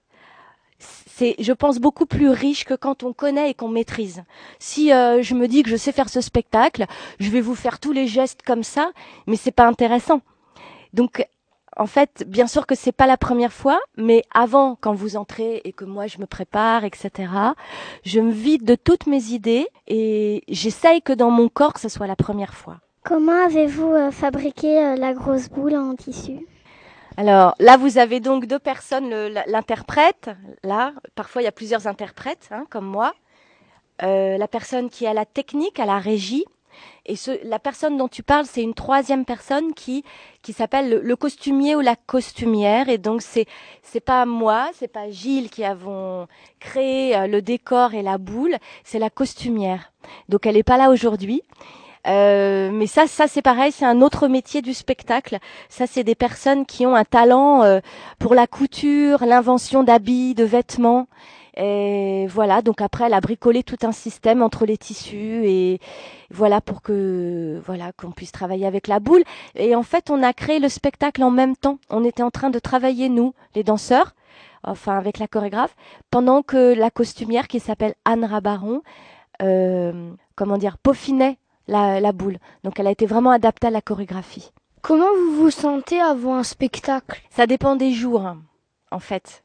c'est, 0.77 1.35
je 1.39 1.53
pense, 1.53 1.79
beaucoup 1.79 2.05
plus 2.05 2.29
riche 2.29 2.65
que 2.65 2.73
quand 2.73 3.03
on 3.03 3.13
connaît 3.13 3.49
et 3.51 3.53
qu'on 3.53 3.67
maîtrise. 3.67 4.23
Si 4.59 4.91
euh, 4.93 5.21
je 5.21 5.35
me 5.35 5.47
dis 5.47 5.63
que 5.63 5.69
je 5.69 5.75
sais 5.75 5.91
faire 5.91 6.09
ce 6.09 6.21
spectacle, 6.21 6.85
je 7.19 7.29
vais 7.29 7.41
vous 7.41 7.55
faire 7.55 7.79
tous 7.79 7.91
les 7.91 8.07
gestes 8.07 8.41
comme 8.41 8.63
ça, 8.63 8.91
mais 9.27 9.35
c'est 9.35 9.51
pas 9.51 9.67
intéressant. 9.67 10.21
Donc 10.93 11.25
en 11.79 11.87
fait, 11.87 12.25
bien 12.27 12.45
sûr 12.45 12.67
que 12.67 12.75
c'est 12.75 12.91
pas 12.91 13.07
la 13.07 13.15
première 13.15 13.53
fois, 13.53 13.79
mais 13.95 14.23
avant, 14.33 14.77
quand 14.79 14.93
vous 14.93 15.15
entrez 15.15 15.61
et 15.63 15.71
que 15.71 15.85
moi 15.85 16.07
je 16.07 16.19
me 16.19 16.25
prépare, 16.25 16.83
etc., 16.83 17.31
je 18.03 18.19
me 18.19 18.31
vide 18.31 18.65
de 18.65 18.75
toutes 18.75 19.07
mes 19.07 19.29
idées 19.29 19.65
et 19.87 20.43
j'essaye 20.49 21.01
que 21.01 21.13
dans 21.13 21.31
mon 21.31 21.47
corps 21.47 21.77
ce 21.77 21.87
soit 21.87 22.05
la 22.05 22.17
première 22.17 22.53
fois. 22.53 22.79
Comment 23.05 23.45
avez-vous 23.45 23.93
euh, 23.93 24.11
fabriqué 24.11 24.77
euh, 24.77 24.95
la 24.97 25.13
grosse 25.13 25.49
boule 25.49 25.75
en 25.75 25.95
tissu? 25.95 26.45
Alors 27.15 27.55
là, 27.59 27.77
vous 27.77 27.97
avez 27.97 28.19
donc 28.19 28.45
deux 28.45 28.59
personnes, 28.59 29.09
l'interprète. 29.47 30.29
Là, 30.63 30.93
parfois 31.15 31.41
il 31.41 31.45
y 31.45 31.49
a 31.49 31.53
plusieurs 31.53 31.87
interprètes, 31.87 32.49
hein, 32.51 32.65
comme 32.69 32.85
moi. 32.85 33.13
Euh, 34.03 34.37
la 34.37 34.47
personne 34.47 34.89
qui 34.89 35.07
a 35.07 35.13
la 35.13 35.25
technique, 35.25 35.79
à 35.79 35.85
la 35.85 35.97
régie, 35.97 36.45
et 37.05 37.15
ce, 37.15 37.31
la 37.47 37.59
personne 37.59 37.97
dont 37.97 38.07
tu 38.07 38.23
parles, 38.23 38.45
c'est 38.45 38.61
une 38.61 38.73
troisième 38.73 39.25
personne 39.25 39.73
qui 39.73 40.03
qui 40.41 40.53
s'appelle 40.53 40.89
le, 40.89 41.01
le, 41.01 41.15
costumier 41.15 41.75
ou 41.75 41.81
la 41.81 41.95
costumière. 41.95 42.89
Et 42.89 42.97
donc 42.97 43.21
c'est 43.21 43.45
c'est 43.81 43.99
pas 43.99 44.25
moi, 44.25 44.69
c'est 44.73 44.87
pas 44.87 45.09
Gilles 45.09 45.49
qui 45.49 45.63
avons 45.63 46.27
créé 46.59 47.15
euh, 47.15 47.27
le 47.27 47.41
décor 47.41 47.93
et 47.93 48.01
la 48.03 48.17
boule, 48.17 48.55
c'est 48.83 48.99
la 48.99 49.09
costumière. 49.09 49.91
Donc 50.29 50.45
elle 50.45 50.57
est 50.57 50.63
pas 50.63 50.77
là 50.77 50.89
aujourd'hui. 50.89 51.43
Euh, 52.07 52.69
mais 52.71 52.87
ça, 52.87 53.07
ça 53.07 53.27
c'est 53.27 53.41
pareil, 53.41 53.71
c'est 53.71 53.85
un 53.85 54.01
autre 54.01 54.27
métier 54.27 54.61
du 54.61 54.73
spectacle. 54.73 55.37
Ça, 55.67 55.85
c'est 55.87 56.03
des 56.03 56.15
personnes 56.15 56.65
qui 56.65 56.85
ont 56.85 56.95
un 56.95 57.03
talent 57.03 57.63
euh, 57.63 57.79
pour 58.19 58.35
la 58.35 58.47
couture, 58.47 59.25
l'invention 59.25 59.83
d'habits, 59.83 60.33
de 60.33 60.45
vêtements. 60.45 61.07
Et 61.55 62.27
voilà, 62.27 62.61
donc 62.61 62.81
après, 62.81 63.05
elle 63.05 63.13
a 63.13 63.21
bricolé 63.21 63.63
tout 63.63 63.77
un 63.83 63.91
système 63.91 64.41
entre 64.41 64.65
les 64.65 64.77
tissus 64.77 65.45
et 65.45 65.79
voilà 66.31 66.61
pour 66.61 66.81
que 66.81 67.61
voilà 67.65 67.91
qu'on 67.91 68.11
puisse 68.11 68.31
travailler 68.31 68.65
avec 68.65 68.87
la 68.87 68.99
boule. 68.99 69.23
Et 69.55 69.75
en 69.75 69.83
fait, 69.83 70.09
on 70.09 70.23
a 70.23 70.33
créé 70.33 70.59
le 70.59 70.69
spectacle 70.69 71.23
en 71.23 71.31
même 71.31 71.55
temps. 71.55 71.79
On 71.89 72.03
était 72.03 72.23
en 72.23 72.31
train 72.31 72.49
de 72.49 72.59
travailler 72.59 73.09
nous, 73.09 73.33
les 73.55 73.63
danseurs, 73.63 74.15
enfin 74.63 74.97
avec 74.97 75.19
la 75.19 75.27
chorégraphe, 75.27 75.75
pendant 76.11 76.41
que 76.43 76.73
la 76.73 76.91
costumière 76.91 77.47
qui 77.47 77.59
s'appelle 77.59 77.95
Anne 78.05 78.25
Rabaron, 78.25 78.81
euh, 79.41 80.11
comment 80.35 80.57
dire, 80.57 80.77
peaufinait 80.77 81.37
la, 81.67 81.99
la 81.99 82.11
boule. 82.11 82.37
Donc 82.63 82.79
elle 82.79 82.87
a 82.87 82.91
été 82.91 83.05
vraiment 83.05 83.31
adaptée 83.31 83.67
à 83.67 83.71
la 83.71 83.81
chorégraphie. 83.81 84.51
Comment 84.81 85.13
vous 85.13 85.35
vous 85.43 85.51
sentez 85.51 85.99
avant 85.99 86.35
un 86.35 86.43
spectacle? 86.43 87.21
Ça 87.29 87.47
dépend 87.47 87.75
des 87.75 87.91
jours, 87.91 88.25
hein, 88.25 88.41
en 88.91 88.99
fait. 88.99 89.43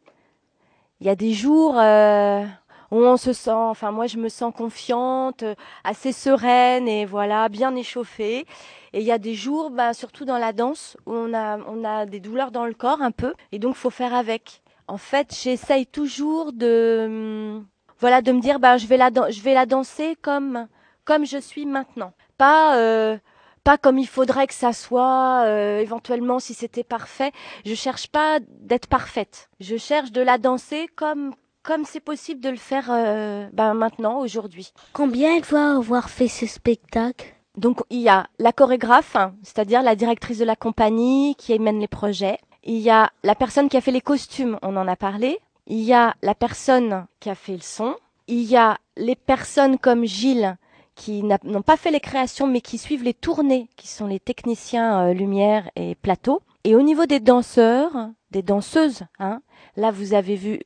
Il 1.00 1.06
y 1.06 1.10
a 1.10 1.16
des 1.16 1.32
jours 1.32 1.78
euh, 1.78 2.44
où 2.90 2.96
on 2.96 3.16
se 3.16 3.32
sent, 3.32 3.50
enfin 3.50 3.90
moi 3.90 4.06
je 4.06 4.16
me 4.16 4.28
sens 4.28 4.54
confiante, 4.54 5.42
euh, 5.42 5.54
assez 5.82 6.12
sereine 6.12 6.88
et 6.88 7.04
voilà, 7.04 7.48
bien 7.48 7.74
échauffée. 7.74 8.46
Et 8.92 9.00
il 9.00 9.02
y 9.02 9.12
a 9.12 9.18
des 9.18 9.34
jours, 9.34 9.70
bah, 9.70 9.92
surtout 9.92 10.24
dans 10.24 10.38
la 10.38 10.52
danse, 10.52 10.96
où 11.06 11.12
on 11.12 11.34
a, 11.34 11.58
on 11.66 11.84
a 11.84 12.06
des 12.06 12.20
douleurs 12.20 12.52
dans 12.52 12.64
le 12.64 12.74
corps 12.74 13.02
un 13.02 13.10
peu, 13.10 13.34
et 13.50 13.58
donc 13.58 13.74
faut 13.74 13.90
faire 13.90 14.14
avec. 14.14 14.62
En 14.86 14.98
fait, 14.98 15.34
j'essaye 15.42 15.86
toujours 15.86 16.52
de, 16.52 17.60
voilà, 17.98 18.22
de 18.22 18.30
me 18.32 18.40
dire, 18.40 18.60
bah, 18.60 18.76
je 18.76 18.86
vais 18.86 18.96
la, 18.96 19.10
je 19.30 19.40
vais 19.40 19.54
la 19.54 19.66
danser 19.66 20.16
comme, 20.22 20.68
comme 21.04 21.26
je 21.26 21.38
suis 21.38 21.66
maintenant, 21.66 22.12
pas. 22.38 22.76
Euh, 22.76 23.18
pas 23.64 23.78
comme 23.78 23.98
il 23.98 24.06
faudrait 24.06 24.46
que 24.46 24.54
ça 24.54 24.72
soit, 24.72 25.44
euh, 25.46 25.80
éventuellement 25.80 26.38
si 26.38 26.54
c'était 26.54 26.84
parfait. 26.84 27.32
Je 27.64 27.74
cherche 27.74 28.08
pas 28.08 28.38
d'être 28.60 28.86
parfaite. 28.86 29.48
Je 29.58 29.76
cherche 29.76 30.12
de 30.12 30.20
la 30.20 30.38
danser 30.38 30.88
comme 30.94 31.34
comme 31.62 31.86
c'est 31.86 32.00
possible 32.00 32.42
de 32.42 32.50
le 32.50 32.56
faire 32.56 32.90
euh, 32.90 33.48
ben 33.54 33.72
maintenant, 33.72 34.20
aujourd'hui. 34.20 34.74
Combien 34.92 35.34
elle 35.34 35.42
doit 35.42 35.76
avoir 35.76 36.10
fait 36.10 36.28
ce 36.28 36.46
spectacle? 36.46 37.34
Donc 37.56 37.80
il 37.88 38.00
y 38.00 38.08
a 38.10 38.26
la 38.38 38.52
chorégraphe, 38.52 39.16
hein, 39.16 39.34
c'est-à-dire 39.42 39.82
la 39.82 39.96
directrice 39.96 40.38
de 40.38 40.44
la 40.44 40.56
compagnie 40.56 41.34
qui 41.36 41.58
mène 41.58 41.80
les 41.80 41.88
projets. 41.88 42.38
Il 42.64 42.78
y 42.78 42.90
a 42.90 43.10
la 43.22 43.34
personne 43.34 43.70
qui 43.70 43.78
a 43.78 43.80
fait 43.80 43.92
les 43.92 44.02
costumes, 44.02 44.58
on 44.62 44.76
en 44.76 44.86
a 44.86 44.96
parlé. 44.96 45.38
Il 45.66 45.80
y 45.80 45.94
a 45.94 46.14
la 46.20 46.34
personne 46.34 47.06
qui 47.20 47.30
a 47.30 47.34
fait 47.34 47.52
le 47.52 47.62
son. 47.62 47.96
Il 48.26 48.42
y 48.42 48.56
a 48.56 48.78
les 48.96 49.16
personnes 49.16 49.78
comme 49.78 50.04
Gilles 50.04 50.56
qui 50.94 51.22
n'ont 51.22 51.62
pas 51.62 51.76
fait 51.76 51.90
les 51.90 52.00
créations 52.00 52.46
mais 52.46 52.60
qui 52.60 52.78
suivent 52.78 53.02
les 53.02 53.14
tournées, 53.14 53.68
qui 53.76 53.88
sont 53.88 54.06
les 54.06 54.20
techniciens 54.20 55.08
euh, 55.08 55.12
lumière 55.12 55.70
et 55.76 55.94
plateau. 55.94 56.42
Et 56.64 56.74
au 56.74 56.82
niveau 56.82 57.06
des 57.06 57.20
danseurs, 57.20 57.92
des 58.30 58.42
danseuses, 58.42 59.02
hein, 59.18 59.42
là 59.76 59.90
vous 59.90 60.14
avez 60.14 60.36
vu 60.36 60.60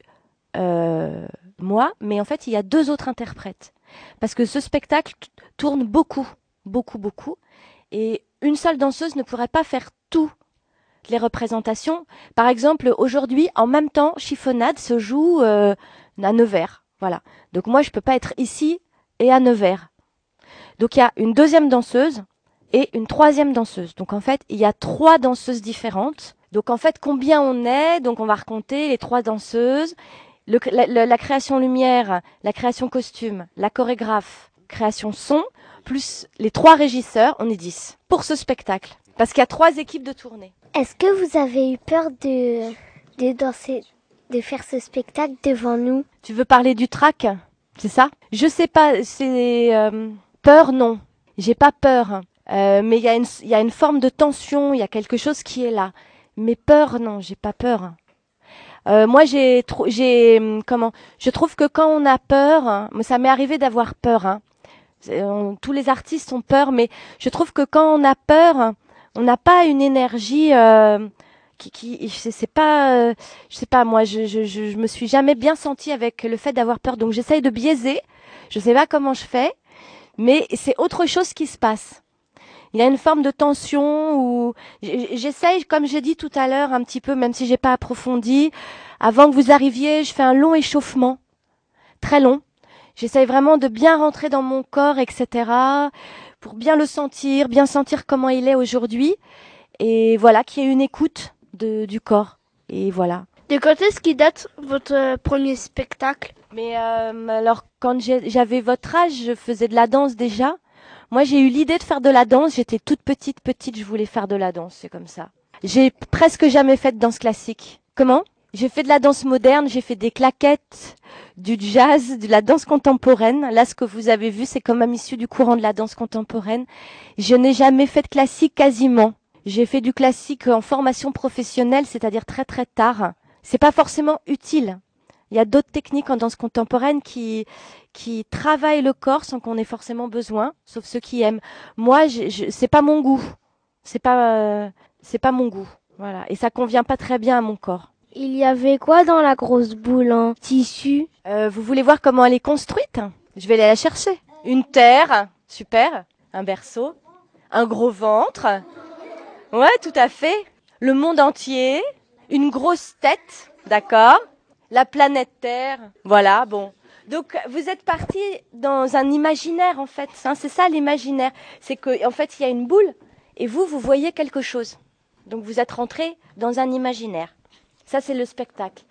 euh, 0.57 1.27
moi, 1.59 1.93
mais 2.01 2.21
en 2.21 2.25
fait 2.25 2.47
il 2.47 2.53
y 2.53 2.57
a 2.57 2.63
deux 2.63 2.91
autres 2.91 3.09
interprètes. 3.09 3.73
Parce 4.21 4.35
que 4.35 4.45
ce 4.45 4.61
spectacle 4.61 5.15
tourne 5.57 5.85
beaucoup, 5.85 6.29
beaucoup, 6.67 6.99
beaucoup. 6.99 7.37
Et 7.91 8.23
une 8.43 8.57
seule 8.57 8.77
danseuse 8.77 9.17
ne 9.17 9.23
pourrait 9.23 9.49
pas 9.49 9.65
faire 9.65 9.91
tout 10.11 10.31
les 11.11 11.19
représentations. 11.19 12.07
Par 12.35 12.49
exemple, 12.49 12.93
aujourd'hui, 12.99 13.49
en 13.55 13.67
même 13.67 13.91
temps, 13.91 14.13
Chiffonnade 14.17 14.79
se 14.79 14.99
joue 14.99 15.41
euh, 15.41 15.75
à 16.23 16.33
Nevers. 16.33 16.85
Voilà. 17.01 17.23
Donc 17.53 17.67
moi, 17.67 17.83
je 17.83 17.91
peux 17.91 18.01
pas 18.01 18.15
être 18.15 18.35
ici 18.37 18.81
et 19.19 19.33
à 19.33 19.41
Nevers. 19.41 19.91
Donc 20.79 20.97
il 20.97 21.01
y 21.01 21.03
a 21.03 21.13
une 21.17 21.33
deuxième 21.33 21.69
danseuse 21.69 22.23
et 22.73 22.91
une 22.97 23.07
troisième 23.07 23.53
danseuse. 23.53 23.95
Donc 23.95 24.13
en 24.13 24.21
fait, 24.21 24.43
il 24.49 24.59
y 24.59 24.65
a 24.65 24.73
trois 24.73 25.19
danseuses 25.19 25.63
différentes. 25.63 26.37
Donc 26.53 26.71
en 26.71 26.77
fait, 26.77 26.99
combien 27.01 27.41
on 27.41 27.65
est? 27.65 28.01
Donc 28.01 28.21
on 28.21 28.27
va 28.27 28.35
raconter 28.35 28.89
les 28.89 28.99
trois 28.99 29.23
danseuses, 29.23 29.95
le, 30.47 30.59
la, 30.71 31.07
la, 31.07 31.19
création 31.19 31.59
lumière, 31.59 32.23
la 32.43 32.53
création 32.53 32.89
costume, 32.89 33.47
la 33.57 33.71
chorégraphe, 33.71 34.51
création 34.67 35.13
son, 35.13 35.45
plus 35.85 36.27
les 36.39 36.51
trois 36.51 36.75
régisseurs, 36.75 37.37
on 37.39 37.51
est 37.51 37.57
dix 37.57 37.99
pour 38.09 38.25
ce 38.25 38.35
spectacle. 38.37 38.97
Parce 39.17 39.33
qu'il 39.33 39.41
y 39.41 39.43
a 39.43 39.47
trois 39.47 39.77
équipes 39.79 40.05
de 40.05 40.13
tournée. 40.13 40.53
Est-ce 40.75 40.95
que 40.95 41.07
vous 41.25 41.37
avez 41.37 41.73
eu 41.73 41.79
peur 41.79 42.11
de, 42.23 42.71
de 43.19 43.33
danser, 43.33 43.83
de 44.31 44.41
faire 44.41 44.63
ce 44.65 44.79
spectacle 44.79 45.35
devant 45.43 45.77
nous? 45.77 46.05
Tu 46.23 46.33
veux 46.33 46.45
parler 46.45 46.75
du 46.75 46.89
track? 46.89 47.27
C'est 47.79 47.89
ça? 47.89 48.11
Je 48.33 48.47
sais 48.47 48.67
pas, 48.69 49.03
c'est 49.03 49.75
euh, 49.75 50.11
peur 50.49 50.73
non. 50.73 50.99
J'ai 51.37 51.55
pas 51.55 51.73
peur. 51.73 52.23
Euh, 52.51 52.81
mais 52.83 52.97
il 52.97 53.03
y, 53.03 53.55
a 53.55 53.61
une, 53.61 53.71
forme 53.71 54.01
de 54.01 54.09
tension, 54.09 54.73
il 54.73 54.81
y 54.81 54.83
a 54.83 54.89
quelque 54.89 55.19
chose 55.19 55.43
qui 55.43 55.63
est 55.67 55.71
là. 55.71 55.93
Mais 56.39 56.57
peur, 56.57 57.01
non, 57.01 57.21
j'ai 57.21 57.37
pas 57.37 57.53
peur. 57.53 57.93
Euh, 58.89 59.07
moi, 59.07 59.27
j'ai, 59.27 59.63
j'ai, 59.89 60.41
comment 60.67 60.93
Je 61.19 61.29
trouve 61.29 61.55
que 61.55 61.67
quand 61.67 61.89
on 61.89 62.07
a 62.07 62.17
peur, 62.17 62.89
ça 63.03 63.19
m'est 63.19 63.29
arrivé 63.29 63.59
d'avoir 63.59 63.95
peur. 63.95 64.25
Hein. 64.25 64.41
Tous 65.61 65.73
les 65.73 65.91
artistes 65.91 66.33
ont 66.33 66.41
peur, 66.41 66.73
mais 66.73 66.89
je 67.19 67.29
trouve 67.29 67.53
que 67.53 67.67
quand 67.67 67.95
on 67.95 68.03
a 68.03 68.15
peur, 68.15 68.73
on 69.17 69.21
n'a 69.21 69.37
pas 69.37 69.67
une 69.67 69.83
énergie 69.83 70.55
euh, 70.55 71.07
qui, 71.59 71.71
qui 71.71 72.09
c'est 72.09 72.47
pas, 72.47 73.13
je 73.51 73.57
sais 73.57 73.67
pas, 73.67 73.85
moi, 73.85 74.05
je, 74.05 74.25
je, 74.25 74.45
je, 74.45 74.77
me 74.79 74.87
suis 74.87 75.09
jamais 75.09 75.35
bien 75.35 75.57
sentie 75.57 75.93
avec 75.93 76.23
le 76.23 76.39
fait 76.39 76.55
d'avoir 76.55 76.81
peur, 76.81 76.97
donc 76.97 77.13
j'essaye 77.13 77.43
de 77.43 77.51
biaiser. 77.51 78.01
Je 78.49 78.61
sais 78.61 78.73
pas 78.73 78.87
comment 78.87 79.13
je 79.13 79.27
fais, 79.27 79.53
mais 80.19 80.47
c'est 80.55 80.75
autre 80.79 81.07
chose 81.07 81.33
qui 81.33 81.47
se 81.47 81.57
passe 81.57 82.03
il 82.73 82.81
y 82.81 82.83
a 82.83 82.87
une 82.87 82.99
forme 82.99 83.23
de 83.23 83.31
tension 83.31 84.19
où 84.19 84.55
j'essaye, 84.83 85.65
comme 85.65 85.87
j'ai 85.87 86.01
dit 86.01 86.17
tout 86.17 86.31
à 86.35 86.49
l'heure, 86.49 86.73
un 86.73 86.85
petit 86.85 87.01
peu, 87.01 87.15
même 87.15 87.33
si 87.33 87.47
j'ai 87.47 87.57
pas 87.57 87.73
approfondi, 87.73 88.51
avant 89.01 89.31
que 89.31 89.35
vous 89.35 89.51
arriviez, 89.51 90.05
je 90.05 90.13
fais 90.13 90.23
un 90.23 90.35
long 90.35 90.55
échauffement, 90.55 91.19
très 92.01 92.21
long. 92.21 92.43
J'essaye 92.95 93.27
vraiment 93.27 93.59
de 93.59 93.69
bien 93.69 93.97
rentrer 93.97 94.29
dans 94.29 94.43
mon 94.43 94.63
corps, 94.63 94.99
etc., 94.99 95.51
pour 96.41 96.55
bien 96.55 96.77
le 96.77 96.87
sentir, 96.87 97.49
bien 97.49 97.67
sentir 97.67 98.07
comment 98.07 98.29
il 98.29 98.47
est 98.49 98.55
aujourd'hui, 98.55 99.17
et 99.79 100.17
voilà, 100.17 100.45
qu'il 100.45 100.65
y 100.65 100.67
ait 100.67 100.73
une 100.73 100.81
écoute 100.81 101.35
de, 101.55 101.85
du 101.87 102.01
corps. 102.01 102.39
Et 102.69 102.91
voilà. 102.91 103.25
De 103.49 103.57
quand 103.57 103.81
est-ce 103.81 104.01
qui 104.01 104.15
date 104.15 104.49
votre 104.59 105.17
premier 105.23 105.57
spectacle? 105.57 106.35
Mais 106.53 106.77
euh, 106.77 107.29
alors, 107.29 107.65
quand 107.79 108.01
j'avais 108.01 108.61
votre 108.61 108.95
âge, 108.95 109.13
je 109.27 109.35
faisais 109.35 109.69
de 109.69 109.75
la 109.75 109.87
danse 109.87 110.17
déjà. 110.17 110.57
Moi, 111.11 111.25
j'ai 111.25 111.41
eu 111.41 111.49
l'idée 111.49 111.79
de 111.79 111.83
faire 111.83 112.01
de 112.01 112.11
la 112.11 112.25
danse. 112.25 112.57
J'étais 112.57 112.79
toute 112.79 113.03
petite, 113.03 113.41
petite, 113.41 113.79
je 113.79 113.85
voulais 113.85 114.07
faire 114.07 114.29
de 114.29 114.37
la 114.37 114.53
danse. 114.53 114.77
C'est 114.81 114.89
comme 114.89 115.07
ça. 115.07 115.31
J'ai 115.63 115.91
presque 115.91 116.49
jamais 116.49 116.77
fait 116.77 116.93
de 116.93 116.99
danse 116.99 117.19
classique. 117.19 117.81
Comment? 117.95 118.23
J'ai 118.55 118.71
fait 118.71 118.83
de 118.83 118.89
la 118.89 118.99
danse 118.99 119.25
moderne, 119.25 119.69
j'ai 119.69 119.83
fait 119.83 119.95
des 119.95 120.11
claquettes, 120.11 120.97
du 121.37 121.57
jazz, 121.61 122.19
de 122.19 122.29
la 122.29 122.41
danse 122.41 122.65
contemporaine. 122.65 123.51
Là, 123.51 123.67
ce 123.67 123.75
que 123.75 123.85
vous 123.85 124.09
avez 124.09 124.31
vu, 124.31 124.47
c'est 124.47 124.63
quand 124.63 124.75
même 124.75 124.95
issu 124.95 125.19
du 125.19 125.29
courant 125.29 125.55
de 125.55 125.61
la 125.61 125.75
danse 125.75 125.95
contemporaine. 125.95 126.65
Je 127.19 127.35
n'ai 127.35 127.53
jamais 127.53 127.87
fait 127.87 128.03
de 128.03 128.09
classique 128.09 128.55
quasiment. 128.55 129.13
J'ai 129.45 129.67
fait 129.67 129.83
du 129.83 129.93
classique 129.93 130.47
en 130.47 130.63
formation 130.63 131.13
professionnelle, 131.13 131.85
c'est-à-dire 131.85 132.25
très 132.25 132.47
très 132.47 132.65
tard. 132.65 133.13
C'est 133.43 133.59
pas 133.59 133.73
forcément 133.73 134.21
utile. 134.27 134.79
Il 135.31 135.37
y 135.37 135.41
a 135.41 135.45
d'autres 135.45 135.71
techniques 135.71 136.11
en 136.11 136.17
danse 136.17 136.37
contemporaine 136.37 137.03
qui, 137.03 137.45
qui 137.93 138.25
travaillent 138.31 138.83
le 138.83 138.93
corps 138.93 139.25
sans 139.25 139.41
qu'on 139.41 139.59
ait 139.59 139.65
forcément 139.65 140.09
besoin, 140.09 140.53
sauf 140.65 140.85
ceux 140.85 141.01
qui 141.01 141.23
aiment. 141.23 141.41
Moi, 141.77 142.07
je, 142.07 142.29
je 142.29 142.51
c'est 142.51 142.69
pas 142.69 142.83
mon 142.83 143.01
goût. 143.01 143.23
C'est 143.83 143.99
pas, 143.99 144.33
euh, 144.33 144.69
c'est 145.03 145.19
pas 145.19 145.33
mon 145.33 145.49
goût. 145.49 145.69
Voilà. 145.99 146.25
Et 146.29 146.37
ça 146.37 146.51
convient 146.51 146.85
pas 146.85 146.97
très 146.97 147.19
bien 147.19 147.39
à 147.39 147.41
mon 147.41 147.57
corps. 147.57 147.93
Il 148.15 148.35
y 148.35 148.45
avait 148.45 148.79
quoi 148.79 149.05
dans 149.05 149.21
la 149.21 149.35
grosse 149.35 149.75
boule 149.75 150.13
en 150.13 150.35
tissu? 150.35 151.07
Euh, 151.27 151.51
Vous 151.51 151.63
voulez 151.63 151.83
voir 151.83 152.01
comment 152.01 152.25
elle 152.25 152.35
est 152.35 152.41
construite? 152.41 153.01
Je 153.37 153.47
vais 153.47 153.55
aller 153.55 153.65
la 153.65 153.77
chercher. 153.77 154.19
Une 154.45 154.65
terre, 154.65 155.29
super. 155.47 156.05
Un 156.33 156.43
berceau. 156.43 156.95
Un 157.51 157.67
gros 157.67 157.91
ventre. 157.91 158.47
Ouais, 159.53 159.69
tout 159.83 159.93
à 159.95 160.09
fait. 160.09 160.37
Le 160.81 160.95
monde 160.95 161.21
entier. 161.21 161.83
Une 162.31 162.51
grosse 162.51 162.95
tête, 163.01 163.53
d'accord? 163.67 164.19
La 164.71 164.85
planète 164.85 165.31
Terre. 165.41 165.79
Voilà, 166.05 166.45
bon. 166.47 166.73
Donc 167.09 167.37
vous 167.49 167.69
êtes 167.71 167.83
parti 167.83 168.21
dans 168.53 168.97
un 168.97 169.11
imaginaire 169.11 169.81
en 169.81 169.87
fait. 169.87 170.11
Hein, 170.25 170.35
c'est 170.35 170.51
ça 170.51 170.69
l'imaginaire. 170.69 171.31
C'est 171.61 171.77
que 171.77 172.07
en 172.07 172.11
fait 172.11 172.39
il 172.39 172.43
y 172.43 172.47
a 172.47 172.49
une 172.49 172.67
boule 172.67 172.95
et 173.37 173.47
vous 173.47 173.65
vous 173.65 173.79
voyez 173.79 174.13
quelque 174.13 174.43
chose. 174.43 174.79
Donc 175.27 175.45
vous 175.45 175.59
êtes 175.59 175.73
rentré 175.73 176.17
dans 176.37 176.59
un 176.59 176.71
imaginaire. 176.71 177.35
Ça 177.87 178.01
c'est 178.01 178.15
le 178.15 178.27
spectacle. 178.27 178.85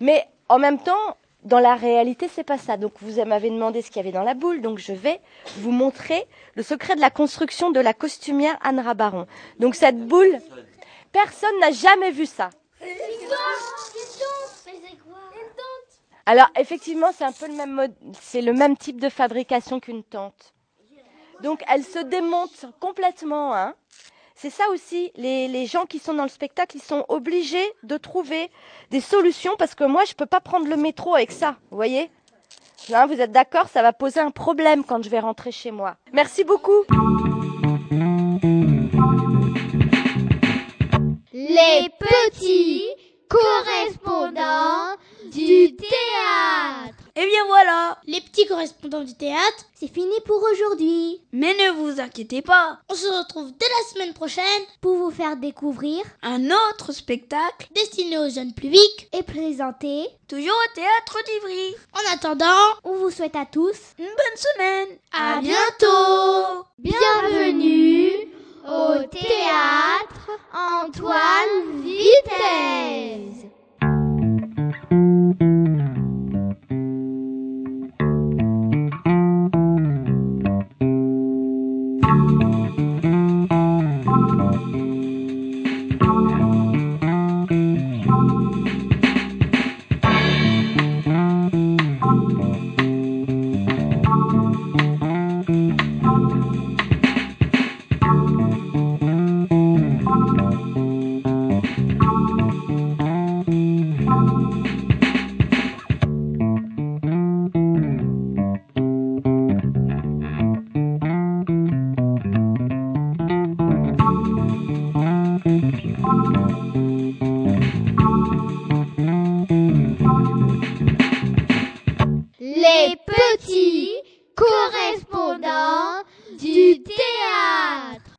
Mais 0.00 0.26
en 0.48 0.58
même 0.58 0.78
temps, 0.78 1.16
dans 1.42 1.60
la 1.60 1.76
réalité, 1.76 2.28
c'est 2.28 2.44
pas 2.44 2.58
ça. 2.58 2.76
Donc 2.76 2.92
vous 3.00 3.24
m'avez 3.24 3.50
demandé 3.50 3.80
ce 3.80 3.88
qu'il 3.88 3.96
y 3.96 4.00
avait 4.00 4.12
dans 4.12 4.24
la 4.24 4.34
boule, 4.34 4.60
donc 4.60 4.78
je 4.78 4.92
vais 4.92 5.20
vous 5.58 5.70
montrer 5.70 6.26
le 6.54 6.62
secret 6.62 6.96
de 6.96 7.00
la 7.00 7.10
construction 7.10 7.70
de 7.70 7.80
la 7.80 7.94
costumière 7.94 8.58
Anne 8.62 8.80
Rabaron. 8.80 9.26
Donc 9.60 9.76
cette 9.76 10.06
boule, 10.06 10.38
personne 11.12 11.58
n'a 11.60 11.70
jamais 11.70 12.10
vu 12.10 12.26
ça. 12.26 12.50
Alors 16.26 16.48
effectivement, 16.58 17.10
c'est 17.16 17.24
un 17.24 17.32
peu 17.32 17.46
le 17.46 17.54
même 17.54 17.72
mode, 17.72 17.94
c'est 18.20 18.42
le 18.42 18.52
même 18.52 18.76
type 18.76 19.00
de 19.00 19.08
fabrication 19.08 19.78
qu'une 19.78 20.02
tente. 20.02 20.52
Donc 21.42 21.62
elle 21.68 21.84
se 21.84 22.00
démonte 22.00 22.66
complètement. 22.80 23.54
Hein. 23.54 23.74
C'est 24.34 24.50
ça 24.50 24.64
aussi, 24.72 25.12
les, 25.16 25.48
les, 25.48 25.64
gens 25.66 25.86
qui 25.86 25.98
sont 25.98 26.12
dans 26.12 26.24
le 26.24 26.28
spectacle, 26.28 26.76
ils 26.76 26.82
sont 26.82 27.06
obligés 27.08 27.72
de 27.84 27.96
trouver 27.96 28.50
des 28.90 29.00
solutions 29.00 29.56
parce 29.56 29.74
que 29.74 29.84
moi, 29.84 30.04
je 30.04 30.12
peux 30.12 30.26
pas 30.26 30.40
prendre 30.40 30.66
le 30.68 30.76
métro 30.76 31.14
avec 31.14 31.32
ça, 31.32 31.56
vous 31.70 31.76
voyez? 31.76 32.10
Là, 32.88 33.06
Vous 33.06 33.20
êtes 33.20 33.32
d'accord 33.32 33.68
Ça 33.68 33.82
va 33.82 33.92
poser 33.92 34.20
un 34.20 34.30
problème 34.30 34.84
quand 34.84 35.02
je 35.02 35.08
vais 35.08 35.18
rentrer 35.20 35.50
chez 35.50 35.70
moi. 35.70 35.96
Merci 36.12 36.44
beaucoup. 36.44 36.84
Les 41.32 41.88
petits 41.98 42.84
correspondants 43.28 44.96
du 45.36 45.76
théâtre. 45.76 46.94
Et 47.14 47.22
eh 47.22 47.26
bien 47.26 47.44
voilà, 47.46 47.98
les 48.06 48.20
petits 48.20 48.46
correspondants 48.46 49.04
du 49.04 49.14
théâtre, 49.14 49.64
c'est 49.74 49.92
fini 49.92 50.14
pour 50.26 50.42
aujourd'hui. 50.52 51.20
Mais 51.32 51.54
ne 51.54 51.72
vous 51.72 52.00
inquiétez 52.00 52.42
pas, 52.42 52.78
on 52.90 52.94
se 52.94 53.06
retrouve 53.06 53.52
dès 53.58 53.66
la 53.66 53.88
semaine 53.92 54.14
prochaine 54.14 54.62
pour 54.80 54.96
vous 54.96 55.10
faire 55.10 55.36
découvrir 55.36 56.04
un 56.22 56.50
autre 56.50 56.92
spectacle 56.92 57.68
destiné 57.74 58.18
aux 58.18 58.28
jeunes 58.28 58.52
publics 58.52 59.08
et 59.12 59.22
présenté 59.22 60.06
toujours 60.28 60.56
au 60.56 60.74
théâtre 60.74 61.18
d'Ivry. 61.26 61.74
En 61.94 62.14
attendant, 62.14 62.74
on 62.84 62.94
vous 62.96 63.10
souhaite 63.10 63.36
à 63.36 63.46
tous 63.46 63.78
une 63.98 64.04
bonne 64.04 64.36
semaine. 64.36 64.88
À, 65.12 65.40
bientôt. 65.40 66.66
Bienvenue 66.78 68.10
au 68.66 69.02
théâtre 69.08 70.30
Antoine 70.52 71.82
Vitesse. 71.82 73.46